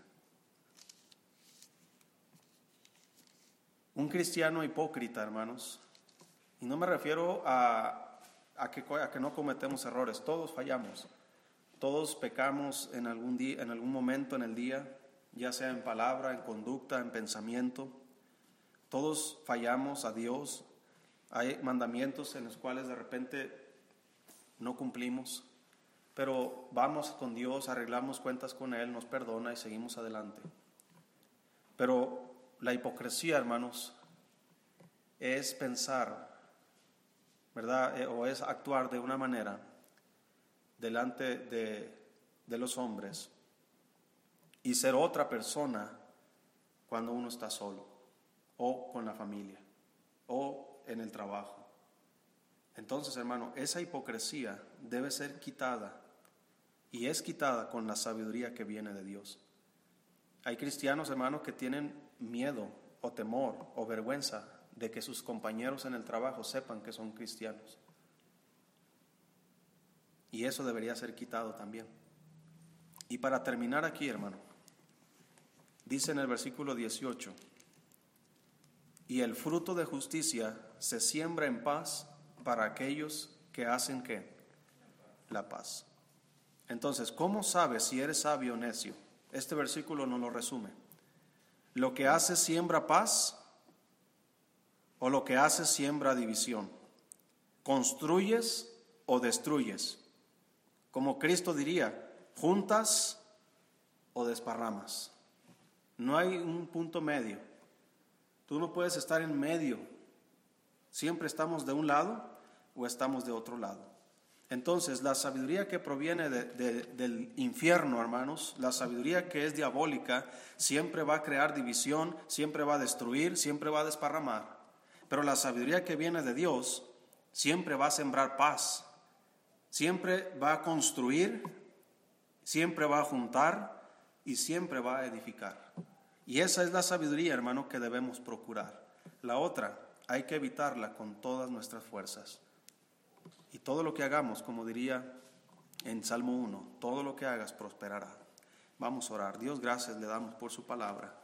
[3.95, 5.81] Un cristiano hipócrita, hermanos,
[6.61, 8.07] y no me refiero a
[8.59, 8.83] a que,
[9.13, 10.23] que no cometemos errores.
[10.25, 11.07] Todos fallamos.
[11.79, 14.97] Todos pecamos en algún, día, en algún momento en el día,
[15.33, 17.89] ya sea en palabra, en conducta, en pensamiento.
[18.89, 20.65] Todos fallamos a Dios.
[21.31, 23.53] Hay mandamientos en los cuales de repente
[24.59, 25.45] no cumplimos,
[26.15, 30.41] pero vamos con Dios, arreglamos cuentas con Él, nos perdona y seguimos adelante.
[31.77, 32.23] Pero
[32.61, 33.95] la hipocresía, hermanos,
[35.21, 36.37] es pensar
[37.57, 37.99] ¿verdad?
[37.99, 39.59] Eh, o es actuar de una manera
[40.79, 41.93] delante de,
[42.47, 43.31] de los hombres
[44.63, 45.99] y ser otra persona
[46.89, 47.87] cuando uno está solo
[48.57, 49.61] o con la familia
[50.27, 51.67] o en el trabajo.
[52.77, 56.03] Entonces, hermano, esa hipocresía debe ser quitada
[56.91, 59.39] y es quitada con la sabiduría que viene de Dios.
[60.45, 62.69] Hay cristianos, hermanos, que tienen miedo
[63.01, 67.79] o temor o vergüenza de que sus compañeros en el trabajo sepan que son cristianos.
[70.37, 71.87] Y eso debería ser quitado también.
[73.09, 74.37] Y para terminar aquí, hermano,
[75.87, 77.35] dice en el versículo 18,
[79.09, 82.07] y el fruto de justicia se siembra en paz
[82.45, 84.37] para aquellos que hacen qué?
[85.31, 85.87] La paz.
[86.69, 88.93] Entonces, ¿cómo sabes si eres sabio o necio?
[89.33, 90.69] Este versículo nos lo resume.
[91.73, 93.43] Lo que hace siembra paz
[94.99, 96.71] o lo que haces siembra división.
[97.63, 98.71] Construyes
[99.07, 100.03] o destruyes.
[100.97, 103.21] Como Cristo diría, juntas
[104.15, 105.13] o desparramas.
[105.99, 107.39] No hay un punto medio.
[108.47, 109.79] Tú no puedes estar en medio.
[110.91, 112.25] Siempre estamos de un lado
[112.75, 113.85] o estamos de otro lado.
[114.49, 120.25] Entonces, la sabiduría que proviene del infierno, hermanos, la sabiduría que es diabólica,
[120.57, 124.61] siempre va a crear división, siempre va a destruir, siempre va a desparramar.
[125.11, 126.85] Pero la sabiduría que viene de Dios
[127.33, 128.86] siempre va a sembrar paz,
[129.71, 131.43] siempre va a construir,
[132.43, 133.83] siempre va a juntar
[134.25, 135.73] y siempre va a edificar.
[136.27, 138.85] Y esa es la sabiduría, hermano, que debemos procurar.
[139.23, 142.41] La otra, hay que evitarla con todas nuestras fuerzas.
[143.53, 145.15] Y todo lo que hagamos, como diría
[145.85, 148.17] en Salmo 1, todo lo que hagas prosperará.
[148.79, 149.39] Vamos a orar.
[149.39, 151.15] Dios, gracias le damos por su palabra.